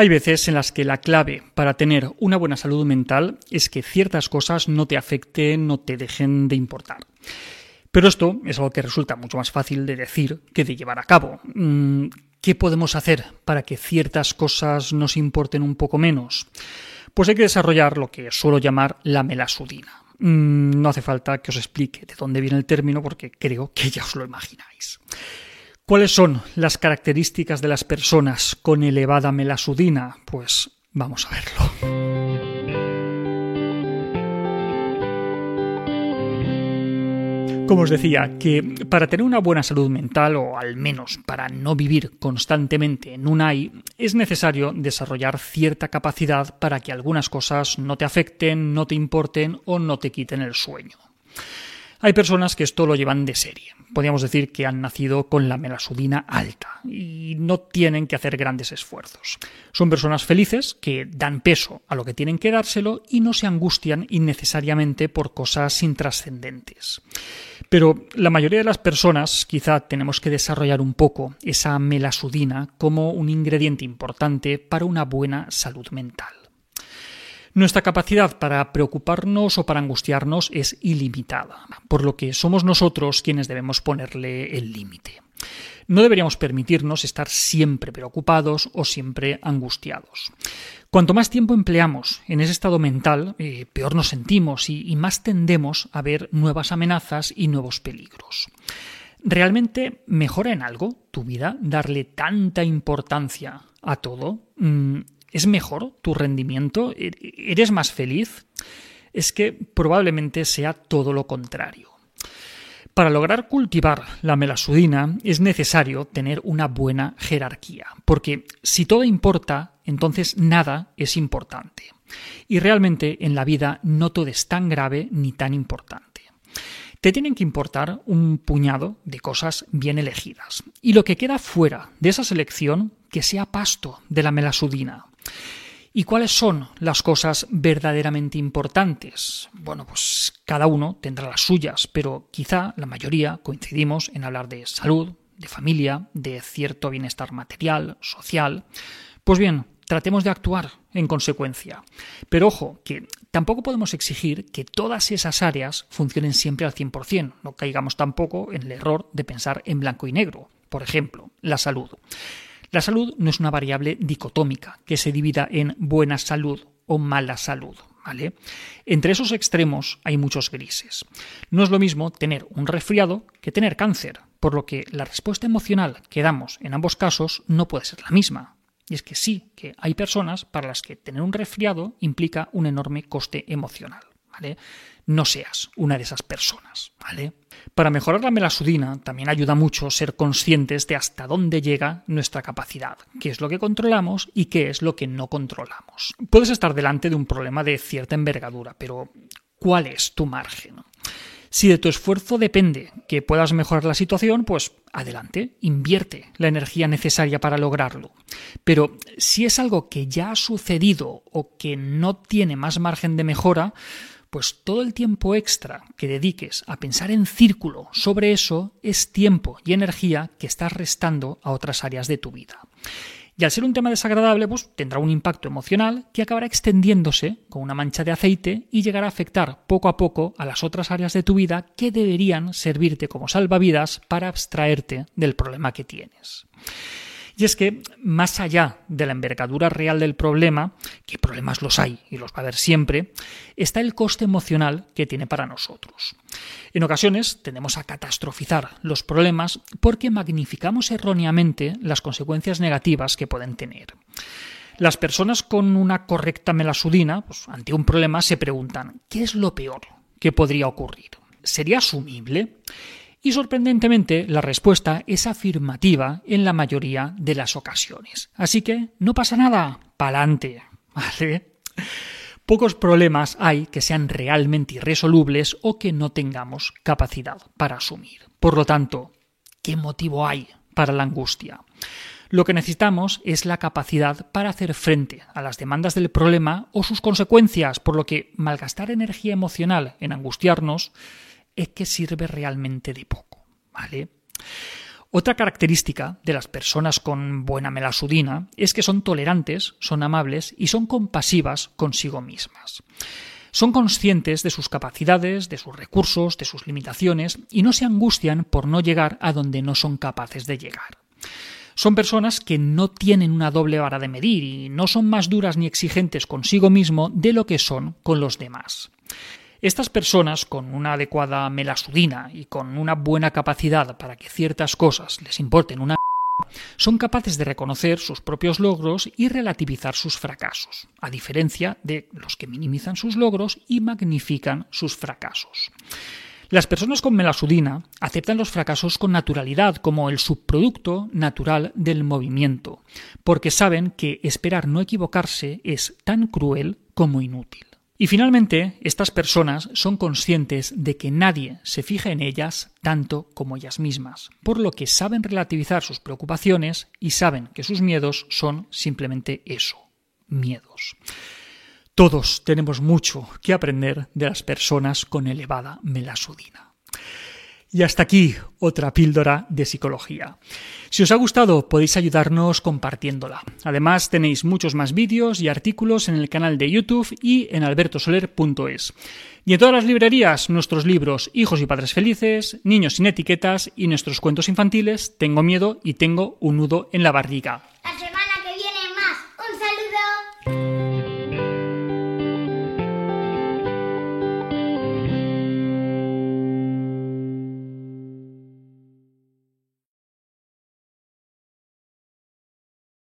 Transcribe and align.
Hay 0.00 0.08
veces 0.08 0.48
en 0.48 0.54
las 0.54 0.72
que 0.72 0.86
la 0.86 0.96
clave 0.96 1.42
para 1.54 1.74
tener 1.74 2.10
una 2.20 2.38
buena 2.38 2.56
salud 2.56 2.86
mental 2.86 3.38
es 3.50 3.68
que 3.68 3.82
ciertas 3.82 4.30
cosas 4.30 4.66
no 4.66 4.86
te 4.86 4.96
afecten, 4.96 5.66
no 5.66 5.78
te 5.78 5.98
dejen 5.98 6.48
de 6.48 6.56
importar. 6.56 7.00
Pero 7.90 8.08
esto 8.08 8.40
es 8.46 8.56
algo 8.56 8.70
que 8.70 8.80
resulta 8.80 9.14
mucho 9.16 9.36
más 9.36 9.50
fácil 9.50 9.84
de 9.84 9.96
decir 9.96 10.40
que 10.54 10.64
de 10.64 10.74
llevar 10.74 10.98
a 10.98 11.02
cabo. 11.02 11.38
Mm, 11.54 12.06
¿Qué 12.40 12.54
podemos 12.54 12.94
hacer 12.94 13.26
para 13.44 13.60
que 13.62 13.76
ciertas 13.76 14.32
cosas 14.32 14.94
nos 14.94 15.18
importen 15.18 15.60
un 15.60 15.74
poco 15.74 15.98
menos? 15.98 16.46
Pues 17.12 17.28
hay 17.28 17.34
que 17.34 17.42
desarrollar 17.42 17.98
lo 17.98 18.10
que 18.10 18.30
suelo 18.30 18.56
llamar 18.56 19.00
la 19.02 19.22
melasudina. 19.22 19.92
Mm, 20.18 20.80
no 20.80 20.88
hace 20.88 21.02
falta 21.02 21.42
que 21.42 21.50
os 21.50 21.58
explique 21.58 22.06
de 22.06 22.14
dónde 22.14 22.40
viene 22.40 22.56
el 22.56 22.64
término 22.64 23.02
porque 23.02 23.30
creo 23.30 23.70
que 23.74 23.90
ya 23.90 24.02
os 24.02 24.16
lo 24.16 24.24
imagináis. 24.24 24.98
¿Cuáles 25.90 26.14
son 26.14 26.40
las 26.54 26.78
características 26.78 27.60
de 27.60 27.66
las 27.66 27.82
personas 27.82 28.56
con 28.62 28.84
elevada 28.84 29.32
melasudina? 29.32 30.18
Pues 30.24 30.70
vamos 30.92 31.26
a 31.26 31.30
verlo. 31.30 31.58
Como 37.66 37.82
os 37.82 37.90
decía, 37.90 38.38
que 38.38 38.62
para 38.88 39.08
tener 39.08 39.26
una 39.26 39.40
buena 39.40 39.64
salud 39.64 39.90
mental, 39.90 40.36
o 40.36 40.56
al 40.56 40.76
menos 40.76 41.18
para 41.26 41.48
no 41.48 41.74
vivir 41.74 42.20
constantemente 42.20 43.12
en 43.14 43.26
un 43.26 43.40
AI, 43.40 43.72
es 43.98 44.14
necesario 44.14 44.72
desarrollar 44.72 45.40
cierta 45.40 45.88
capacidad 45.88 46.56
para 46.60 46.78
que 46.78 46.92
algunas 46.92 47.28
cosas 47.28 47.80
no 47.80 47.98
te 47.98 48.04
afecten, 48.04 48.74
no 48.74 48.86
te 48.86 48.94
importen 48.94 49.58
o 49.64 49.80
no 49.80 49.98
te 49.98 50.12
quiten 50.12 50.40
el 50.40 50.54
sueño. 50.54 50.98
Hay 52.02 52.14
personas 52.14 52.56
que 52.56 52.64
esto 52.64 52.86
lo 52.86 52.94
llevan 52.94 53.26
de 53.26 53.34
serie. 53.34 53.74
Podríamos 53.92 54.22
decir 54.22 54.52
que 54.52 54.64
han 54.64 54.80
nacido 54.80 55.28
con 55.28 55.50
la 55.50 55.58
melasudina 55.58 56.24
alta 56.28 56.80
y 56.84 57.34
no 57.38 57.58
tienen 57.58 58.06
que 58.06 58.16
hacer 58.16 58.38
grandes 58.38 58.72
esfuerzos. 58.72 59.38
Son 59.72 59.90
personas 59.90 60.24
felices 60.24 60.76
que 60.80 61.04
dan 61.04 61.42
peso 61.42 61.82
a 61.88 61.94
lo 61.94 62.04
que 62.06 62.14
tienen 62.14 62.38
que 62.38 62.52
dárselo 62.52 63.02
y 63.10 63.20
no 63.20 63.34
se 63.34 63.46
angustian 63.46 64.06
innecesariamente 64.08 65.10
por 65.10 65.34
cosas 65.34 65.82
intrascendentes. 65.82 67.02
Pero 67.68 68.06
la 68.14 68.30
mayoría 68.30 68.60
de 68.60 68.64
las 68.64 68.78
personas 68.78 69.44
quizá 69.44 69.80
tenemos 69.80 70.22
que 70.22 70.30
desarrollar 70.30 70.80
un 70.80 70.94
poco 70.94 71.34
esa 71.42 71.78
melasudina 71.78 72.70
como 72.78 73.10
un 73.10 73.28
ingrediente 73.28 73.84
importante 73.84 74.58
para 74.58 74.86
una 74.86 75.04
buena 75.04 75.46
salud 75.50 75.86
mental. 75.90 76.39
Nuestra 77.52 77.82
capacidad 77.82 78.38
para 78.38 78.72
preocuparnos 78.72 79.58
o 79.58 79.66
para 79.66 79.80
angustiarnos 79.80 80.50
es 80.52 80.78
ilimitada, 80.80 81.66
por 81.88 82.04
lo 82.04 82.16
que 82.16 82.32
somos 82.32 82.62
nosotros 82.62 83.22
quienes 83.22 83.48
debemos 83.48 83.80
ponerle 83.80 84.56
el 84.56 84.72
límite. 84.72 85.20
No 85.88 86.02
deberíamos 86.02 86.36
permitirnos 86.36 87.04
estar 87.04 87.28
siempre 87.28 87.90
preocupados 87.90 88.70
o 88.74 88.84
siempre 88.84 89.40
angustiados. 89.42 90.32
Cuanto 90.88 91.14
más 91.14 91.30
tiempo 91.30 91.52
empleamos 91.52 92.22
en 92.28 92.40
ese 92.40 92.52
estado 92.52 92.78
mental, 92.78 93.34
eh, 93.38 93.66
peor 93.72 93.96
nos 93.96 94.08
sentimos 94.08 94.70
y, 94.70 94.94
más 94.94 95.24
tendemos 95.24 95.88
a 95.90 96.02
ver 96.02 96.28
nuevas 96.30 96.70
amenazas 96.70 97.32
y 97.34 97.48
nuevos 97.48 97.80
peligros. 97.80 98.46
¿Realmente 99.24 100.02
mejora 100.06 100.52
en 100.52 100.62
algo 100.62 100.96
tu 101.10 101.24
vida 101.24 101.56
darle 101.60 102.04
tanta 102.04 102.62
importancia 102.62 103.62
a 103.82 103.96
todo? 103.96 104.38
Mm, 104.56 105.00
¿Es 105.30 105.46
mejor 105.46 105.92
tu 106.02 106.14
rendimiento? 106.14 106.92
¿E-, 106.96 107.12
¿Eres 107.20 107.70
más 107.70 107.92
feliz? 107.92 108.46
Es 109.12 109.32
que 109.32 109.52
probablemente 109.52 110.44
sea 110.44 110.72
todo 110.72 111.12
lo 111.12 111.26
contrario. 111.26 111.90
Para 112.94 113.10
lograr 113.10 113.48
cultivar 113.48 114.04
la 114.22 114.36
melasudina 114.36 115.16
es 115.22 115.40
necesario 115.40 116.06
tener 116.06 116.40
una 116.44 116.68
buena 116.68 117.14
jerarquía, 117.18 117.86
porque 118.04 118.46
si 118.62 118.84
todo 118.84 119.04
importa, 119.04 119.74
entonces 119.84 120.36
nada 120.36 120.92
es 120.96 121.16
importante. 121.16 121.84
Y 122.48 122.58
realmente 122.58 123.24
en 123.24 123.34
la 123.34 123.44
vida 123.44 123.80
no 123.84 124.10
todo 124.10 124.26
es 124.26 124.48
tan 124.48 124.68
grave 124.68 125.08
ni 125.12 125.32
tan 125.32 125.54
importante. 125.54 126.22
Te 127.00 127.12
tienen 127.12 127.34
que 127.34 127.44
importar 127.44 128.02
un 128.04 128.38
puñado 128.38 128.98
de 129.04 129.20
cosas 129.20 129.64
bien 129.70 129.98
elegidas. 129.98 130.62
Y 130.82 130.92
lo 130.92 131.04
que 131.04 131.16
queda 131.16 131.38
fuera 131.38 131.90
de 132.00 132.10
esa 132.10 132.24
selección, 132.24 132.92
que 133.08 133.22
sea 133.22 133.46
pasto 133.46 134.00
de 134.08 134.22
la 134.22 134.32
melasudina. 134.32 135.06
¿Y 135.92 136.04
cuáles 136.04 136.30
son 136.30 136.68
las 136.78 137.02
cosas 137.02 137.48
verdaderamente 137.50 138.38
importantes? 138.38 139.48
Bueno, 139.52 139.86
pues 139.86 140.32
cada 140.44 140.68
uno 140.68 140.98
tendrá 141.00 141.28
las 141.28 141.40
suyas, 141.40 141.88
pero 141.88 142.28
quizá 142.30 142.74
la 142.76 142.86
mayoría 142.86 143.40
coincidimos 143.42 144.10
en 144.14 144.22
hablar 144.22 144.48
de 144.48 144.66
salud, 144.66 145.14
de 145.36 145.48
familia, 145.48 146.08
de 146.14 146.40
cierto 146.42 146.90
bienestar 146.90 147.32
material, 147.32 147.98
social. 148.00 148.64
Pues 149.24 149.40
bien, 149.40 149.66
tratemos 149.86 150.22
de 150.22 150.30
actuar 150.30 150.70
en 150.94 151.08
consecuencia. 151.08 151.82
Pero 152.28 152.46
ojo, 152.46 152.80
que 152.84 153.08
tampoco 153.32 153.64
podemos 153.64 153.92
exigir 153.92 154.46
que 154.52 154.64
todas 154.64 155.10
esas 155.10 155.42
áreas 155.42 155.86
funcionen 155.90 156.34
siempre 156.34 156.66
al 156.66 156.74
100%. 156.74 157.32
No 157.42 157.56
caigamos 157.56 157.96
tampoco 157.96 158.52
en 158.52 158.62
el 158.62 158.72
error 158.72 159.10
de 159.12 159.24
pensar 159.24 159.62
en 159.64 159.80
blanco 159.80 160.06
y 160.06 160.12
negro. 160.12 160.48
Por 160.68 160.84
ejemplo, 160.84 161.30
la 161.40 161.58
salud. 161.58 161.90
La 162.70 162.80
salud 162.80 163.14
no 163.18 163.30
es 163.30 163.40
una 163.40 163.50
variable 163.50 163.96
dicotómica 164.00 164.78
que 164.84 164.96
se 164.96 165.10
divida 165.10 165.48
en 165.50 165.74
buena 165.78 166.18
salud 166.18 166.60
o 166.86 166.98
mala 166.98 167.36
salud. 167.36 167.76
Entre 168.86 169.12
esos 169.12 169.32
extremos 169.32 170.00
hay 170.04 170.16
muchos 170.16 170.50
grises. 170.50 171.04
No 171.50 171.62
es 171.62 171.70
lo 171.70 171.78
mismo 171.78 172.10
tener 172.10 172.46
un 172.50 172.66
resfriado 172.66 173.26
que 173.40 173.52
tener 173.52 173.76
cáncer, 173.76 174.20
por 174.40 174.54
lo 174.54 174.66
que 174.66 174.84
la 174.90 175.04
respuesta 175.04 175.46
emocional 175.46 176.02
que 176.08 176.22
damos 176.22 176.58
en 176.60 176.74
ambos 176.74 176.96
casos 176.96 177.42
no 177.46 177.68
puede 177.68 177.84
ser 177.84 178.02
la 178.02 178.10
misma. 178.10 178.56
Y 178.88 178.94
es 178.94 179.02
que 179.02 179.14
sí, 179.14 179.52
que 179.54 179.74
hay 179.78 179.94
personas 179.94 180.44
para 180.44 180.68
las 180.68 180.82
que 180.82 180.96
tener 180.96 181.22
un 181.22 181.32
resfriado 181.32 181.96
implica 182.00 182.48
un 182.52 182.66
enorme 182.66 183.04
coste 183.04 183.44
emocional. 183.52 184.02
¿Vale? 184.32 184.56
No 185.06 185.24
seas 185.24 185.70
una 185.76 185.96
de 185.96 186.04
esas 186.04 186.22
personas, 186.22 186.92
¿vale? 187.00 187.32
Para 187.74 187.90
mejorar 187.90 188.22
la 188.22 188.30
melasudina 188.30 189.00
también 189.02 189.28
ayuda 189.28 189.54
mucho 189.54 189.90
ser 189.90 190.16
conscientes 190.16 190.86
de 190.86 190.96
hasta 190.96 191.26
dónde 191.26 191.62
llega 191.62 192.04
nuestra 192.06 192.42
capacidad, 192.42 192.98
qué 193.20 193.30
es 193.30 193.40
lo 193.40 193.48
que 193.48 193.58
controlamos 193.58 194.30
y 194.34 194.46
qué 194.46 194.70
es 194.70 194.82
lo 194.82 194.96
que 194.96 195.06
no 195.06 195.28
controlamos. 195.28 196.14
Puedes 196.30 196.50
estar 196.50 196.74
delante 196.74 197.10
de 197.10 197.16
un 197.16 197.26
problema 197.26 197.64
de 197.64 197.78
cierta 197.78 198.14
envergadura, 198.14 198.74
pero 198.78 199.10
¿cuál 199.58 199.86
es 199.86 200.14
tu 200.14 200.26
margen? 200.26 200.76
Si 201.52 201.66
de 201.66 201.78
tu 201.78 201.88
esfuerzo 201.88 202.38
depende 202.38 202.92
que 203.08 203.22
puedas 203.22 203.52
mejorar 203.52 203.84
la 203.84 203.94
situación, 203.94 204.44
pues 204.44 204.70
adelante, 204.92 205.56
invierte 205.60 206.30
la 206.36 206.46
energía 206.46 206.86
necesaria 206.86 207.40
para 207.40 207.58
lograrlo. 207.58 208.12
Pero 208.62 208.96
si 209.18 209.44
es 209.44 209.58
algo 209.58 209.88
que 209.88 210.06
ya 210.06 210.30
ha 210.30 210.36
sucedido 210.36 211.24
o 211.32 211.56
que 211.56 211.76
no 211.76 212.16
tiene 212.16 212.54
más 212.54 212.78
margen 212.78 213.16
de 213.16 213.24
mejora, 213.24 213.74
pues 214.30 214.60
todo 214.64 214.82
el 214.82 214.94
tiempo 214.94 215.34
extra 215.34 215.84
que 215.96 216.08
dediques 216.08 216.64
a 216.66 216.76
pensar 216.78 217.10
en 217.10 217.26
círculo 217.26 217.88
sobre 217.92 218.32
eso 218.32 218.72
es 218.82 219.12
tiempo 219.12 219.58
y 219.64 219.72
energía 219.72 220.30
que 220.38 220.46
estás 220.46 220.72
restando 220.72 221.38
a 221.42 221.50
otras 221.50 221.84
áreas 221.84 222.08
de 222.08 222.18
tu 222.18 222.30
vida. 222.30 222.60
Y 223.36 223.44
al 223.44 223.50
ser 223.50 223.64
un 223.64 223.72
tema 223.72 223.88
desagradable, 223.88 224.46
pues 224.46 224.68
tendrá 224.76 224.98
un 224.98 225.08
impacto 225.08 225.48
emocional 225.48 226.08
que 226.12 226.20
acabará 226.20 226.44
extendiéndose 226.44 227.38
con 227.48 227.62
una 227.62 227.74
mancha 227.74 228.04
de 228.04 228.10
aceite 228.10 228.68
y 228.70 228.82
llegará 228.82 229.06
a 229.06 229.08
afectar 229.08 229.64
poco 229.66 229.88
a 229.88 229.96
poco 229.96 230.34
a 230.36 230.44
las 230.44 230.62
otras 230.62 230.90
áreas 230.90 231.14
de 231.14 231.22
tu 231.22 231.34
vida 231.34 231.64
que 231.74 231.90
deberían 231.90 232.52
servirte 232.52 233.08
como 233.08 233.28
salvavidas 233.28 234.02
para 234.08 234.28
abstraerte 234.28 235.06
del 235.16 235.36
problema 235.36 235.72
que 235.72 235.84
tienes. 235.84 236.46
Y 237.40 237.46
es 237.46 237.56
que, 237.56 237.82
más 238.02 238.38
allá 238.38 238.80
de 238.88 239.06
la 239.06 239.12
envergadura 239.12 239.70
real 239.70 239.98
del 239.98 240.14
problema, 240.14 240.74
que 241.06 241.18
problemas 241.18 241.62
los 241.62 241.78
hay 241.78 241.98
y 242.10 242.18
los 242.18 242.32
va 242.32 242.36
a 242.36 242.40
haber 242.40 242.54
siempre, 242.54 243.14
está 243.56 243.80
el 243.80 243.94
coste 243.94 244.26
emocional 244.26 244.88
que 244.94 245.06
tiene 245.06 245.26
para 245.26 245.46
nosotros. 245.46 246.16
En 246.74 246.82
ocasiones 246.82 247.42
tendemos 247.42 247.78
a 247.78 247.84
catastrofizar 247.84 248.76
los 248.82 249.02
problemas 249.02 249.60
porque 249.80 250.10
magnificamos 250.10 250.90
erróneamente 250.90 251.72
las 251.80 252.02
consecuencias 252.02 252.60
negativas 252.60 253.16
que 253.16 253.26
pueden 253.26 253.56
tener. 253.56 253.94
Las 254.76 254.98
personas 254.98 255.42
con 255.42 255.76
una 255.76 256.04
correcta 256.04 256.52
melasudina, 256.52 257.22
pues, 257.22 257.48
ante 257.48 257.72
un 257.72 257.86
problema, 257.86 258.20
se 258.20 258.36
preguntan 258.36 259.00
¿qué 259.08 259.22
es 259.22 259.34
lo 259.34 259.54
peor 259.54 259.80
que 260.18 260.32
podría 260.32 260.66
ocurrir? 260.66 261.12
¿Sería 261.42 261.78
asumible? 261.78 262.58
Y 263.22 263.32
sorprendentemente 263.32 264.26
la 264.26 264.40
respuesta 264.40 265.02
es 265.06 265.26
afirmativa 265.26 266.22
en 266.26 266.44
la 266.44 266.52
mayoría 266.52 267.14
de 267.18 267.34
las 267.34 267.54
ocasiones. 267.54 268.30
Así 268.34 268.62
que 268.62 268.94
no 268.98 269.12
pasa 269.12 269.36
nada, 269.36 269.80
pa'lante, 269.96 270.62
¿vale? 270.94 271.60
Pocos 272.46 272.74
problemas 272.74 273.36
hay 273.38 273.66
que 273.66 273.80
sean 273.80 274.08
realmente 274.08 274.74
irresolubles 274.74 275.56
o 275.62 275.78
que 275.78 275.92
no 275.92 276.10
tengamos 276.10 276.72
capacidad 276.82 277.38
para 277.56 277.76
asumir. 277.76 278.22
Por 278.40 278.56
lo 278.56 278.64
tanto, 278.64 279.12
¿qué 279.62 279.76
motivo 279.76 280.26
hay 280.26 280.48
para 280.74 280.92
la 280.92 281.02
angustia? 281.02 281.60
Lo 282.30 282.44
que 282.44 282.54
necesitamos 282.54 283.20
es 283.24 283.44
la 283.44 283.58
capacidad 283.58 284.30
para 284.30 284.50
hacer 284.50 284.74
frente 284.74 285.22
a 285.34 285.42
las 285.42 285.58
demandas 285.58 285.94
del 285.94 286.10
problema 286.10 286.68
o 286.72 286.82
sus 286.82 287.00
consecuencias, 287.00 287.80
por 287.80 287.96
lo 287.96 288.06
que 288.06 288.32
malgastar 288.36 288.90
energía 288.90 289.32
emocional 289.32 289.96
en 290.00 290.12
angustiarnos 290.12 290.92
es 291.56 291.68
que 291.68 291.86
sirve 291.86 292.26
realmente 292.26 292.92
de 292.92 293.04
poco, 293.04 293.46
¿vale? 293.72 294.08
Otra 295.12 295.34
característica 295.34 296.20
de 296.22 296.32
las 296.32 296.46
personas 296.46 297.00
con 297.00 297.44
buena 297.44 297.72
melasudina 297.72 298.48
es 298.56 298.72
que 298.72 298.82
son 298.82 299.02
tolerantes, 299.02 299.74
son 299.80 300.04
amables 300.04 300.54
y 300.56 300.68
son 300.68 300.86
compasivas 300.86 301.70
consigo 301.74 302.20
mismas. 302.20 302.84
Son 303.50 303.72
conscientes 303.72 304.44
de 304.44 304.50
sus 304.50 304.68
capacidades, 304.68 305.48
de 305.48 305.58
sus 305.58 305.74
recursos, 305.74 306.38
de 306.38 306.44
sus 306.44 306.68
limitaciones 306.68 307.40
y 307.50 307.62
no 307.62 307.72
se 307.72 307.84
angustian 307.84 308.44
por 308.44 308.68
no 308.68 308.80
llegar 308.80 309.18
a 309.20 309.32
donde 309.32 309.62
no 309.62 309.74
son 309.74 309.96
capaces 309.96 310.46
de 310.46 310.58
llegar. 310.58 310.98
Son 311.74 311.96
personas 311.96 312.38
que 312.38 312.58
no 312.58 312.88
tienen 312.88 313.32
una 313.32 313.50
doble 313.50 313.80
vara 313.80 313.98
de 313.98 314.06
medir 314.06 314.44
y 314.44 314.68
no 314.68 314.86
son 314.86 315.06
más 315.06 315.28
duras 315.28 315.56
ni 315.56 315.66
exigentes 315.66 316.26
consigo 316.26 316.70
mismo 316.70 317.10
de 317.12 317.32
lo 317.32 317.46
que 317.46 317.58
son 317.58 317.96
con 318.04 318.20
los 318.20 318.38
demás. 318.38 318.92
Estas 319.62 319.90
personas, 319.90 320.46
con 320.46 320.74
una 320.74 320.94
adecuada 320.94 321.50
melasudina 321.50 322.30
y 322.32 322.46
con 322.46 322.78
una 322.78 322.94
buena 322.94 323.30
capacidad 323.30 323.98
para 323.98 324.16
que 324.16 324.30
ciertas 324.30 324.74
cosas 324.74 325.20
les 325.22 325.38
importen 325.38 325.80
una 325.80 325.96
son 326.78 326.96
capaces 326.96 327.36
de 327.36 327.44
reconocer 327.44 327.98
sus 327.98 328.22
propios 328.22 328.60
logros 328.60 329.10
y 329.18 329.28
relativizar 329.28 329.94
sus 329.94 330.18
fracasos, 330.18 330.88
a 331.00 331.10
diferencia 331.10 331.76
de 331.82 332.08
los 332.12 332.36
que 332.36 332.46
minimizan 332.46 332.96
sus 332.96 333.16
logros 333.16 333.60
y 333.68 333.80
magnifican 333.80 334.66
sus 334.70 334.96
fracasos. 334.96 335.70
Las 336.48 336.66
personas 336.66 337.02
con 337.02 337.14
melasudina 337.14 337.84
aceptan 338.00 338.38
los 338.38 338.50
fracasos 338.50 338.96
con 338.96 339.12
naturalidad 339.12 339.76
como 339.76 340.08
el 340.08 340.18
subproducto 340.18 341.08
natural 341.12 341.70
del 341.74 342.02
movimiento, 342.02 342.82
porque 343.22 343.50
saben 343.50 343.92
que 343.94 344.18
esperar 344.22 344.66
no 344.66 344.80
equivocarse 344.80 345.60
es 345.62 345.94
tan 346.04 346.26
cruel 346.26 346.78
como 346.94 347.20
inútil. 347.20 347.69
Y 348.00 348.06
finalmente, 348.06 348.78
estas 348.80 349.10
personas 349.10 349.68
son 349.74 349.98
conscientes 349.98 350.72
de 350.74 350.96
que 350.96 351.10
nadie 351.10 351.60
se 351.64 351.82
fija 351.82 352.10
en 352.10 352.22
ellas 352.22 352.72
tanto 352.80 353.28
como 353.34 353.58
ellas 353.58 353.78
mismas, 353.78 354.30
por 354.42 354.58
lo 354.58 354.70
que 354.70 354.86
saben 354.86 355.22
relativizar 355.22 355.82
sus 355.82 356.00
preocupaciones 356.00 356.88
y 356.98 357.10
saben 357.10 357.48
que 357.48 357.62
sus 357.62 357.82
miedos 357.82 358.24
son 358.30 358.68
simplemente 358.70 359.42
eso, 359.44 359.76
miedos. 360.28 360.96
Todos 361.94 362.42
tenemos 362.42 362.80
mucho 362.80 363.28
que 363.42 363.52
aprender 363.52 364.08
de 364.14 364.30
las 364.30 364.42
personas 364.42 365.04
con 365.04 365.26
elevada 365.26 365.78
melasudina. 365.82 366.69
Y 367.72 367.82
hasta 367.82 368.02
aquí 368.02 368.34
otra 368.58 368.92
píldora 368.92 369.46
de 369.48 369.64
psicología. 369.64 370.38
Si 370.90 371.04
os 371.04 371.12
ha 371.12 371.14
gustado 371.14 371.68
podéis 371.68 371.96
ayudarnos 371.96 372.60
compartiéndola. 372.60 373.42
Además 373.62 374.10
tenéis 374.10 374.44
muchos 374.44 374.74
más 374.74 374.92
vídeos 374.92 375.40
y 375.40 375.48
artículos 375.48 376.08
en 376.08 376.16
el 376.16 376.28
canal 376.28 376.58
de 376.58 376.70
YouTube 376.70 377.16
y 377.22 377.48
en 377.52 377.62
albertosoler.es. 377.62 378.92
Y 379.44 379.52
en 379.52 379.58
todas 379.58 379.74
las 379.74 379.84
librerías 379.84 380.50
nuestros 380.50 380.84
libros 380.84 381.30
Hijos 381.32 381.60
y 381.60 381.66
Padres 381.66 381.94
Felices, 381.94 382.60
Niños 382.64 382.96
sin 382.96 383.06
Etiquetas 383.06 383.70
y 383.76 383.86
nuestros 383.86 384.20
cuentos 384.20 384.48
infantiles 384.48 385.16
Tengo 385.16 385.42
miedo 385.42 385.80
y 385.84 385.94
tengo 385.94 386.38
un 386.40 386.56
nudo 386.56 386.90
en 386.92 387.04
la 387.04 387.12
barriga. 387.12 387.62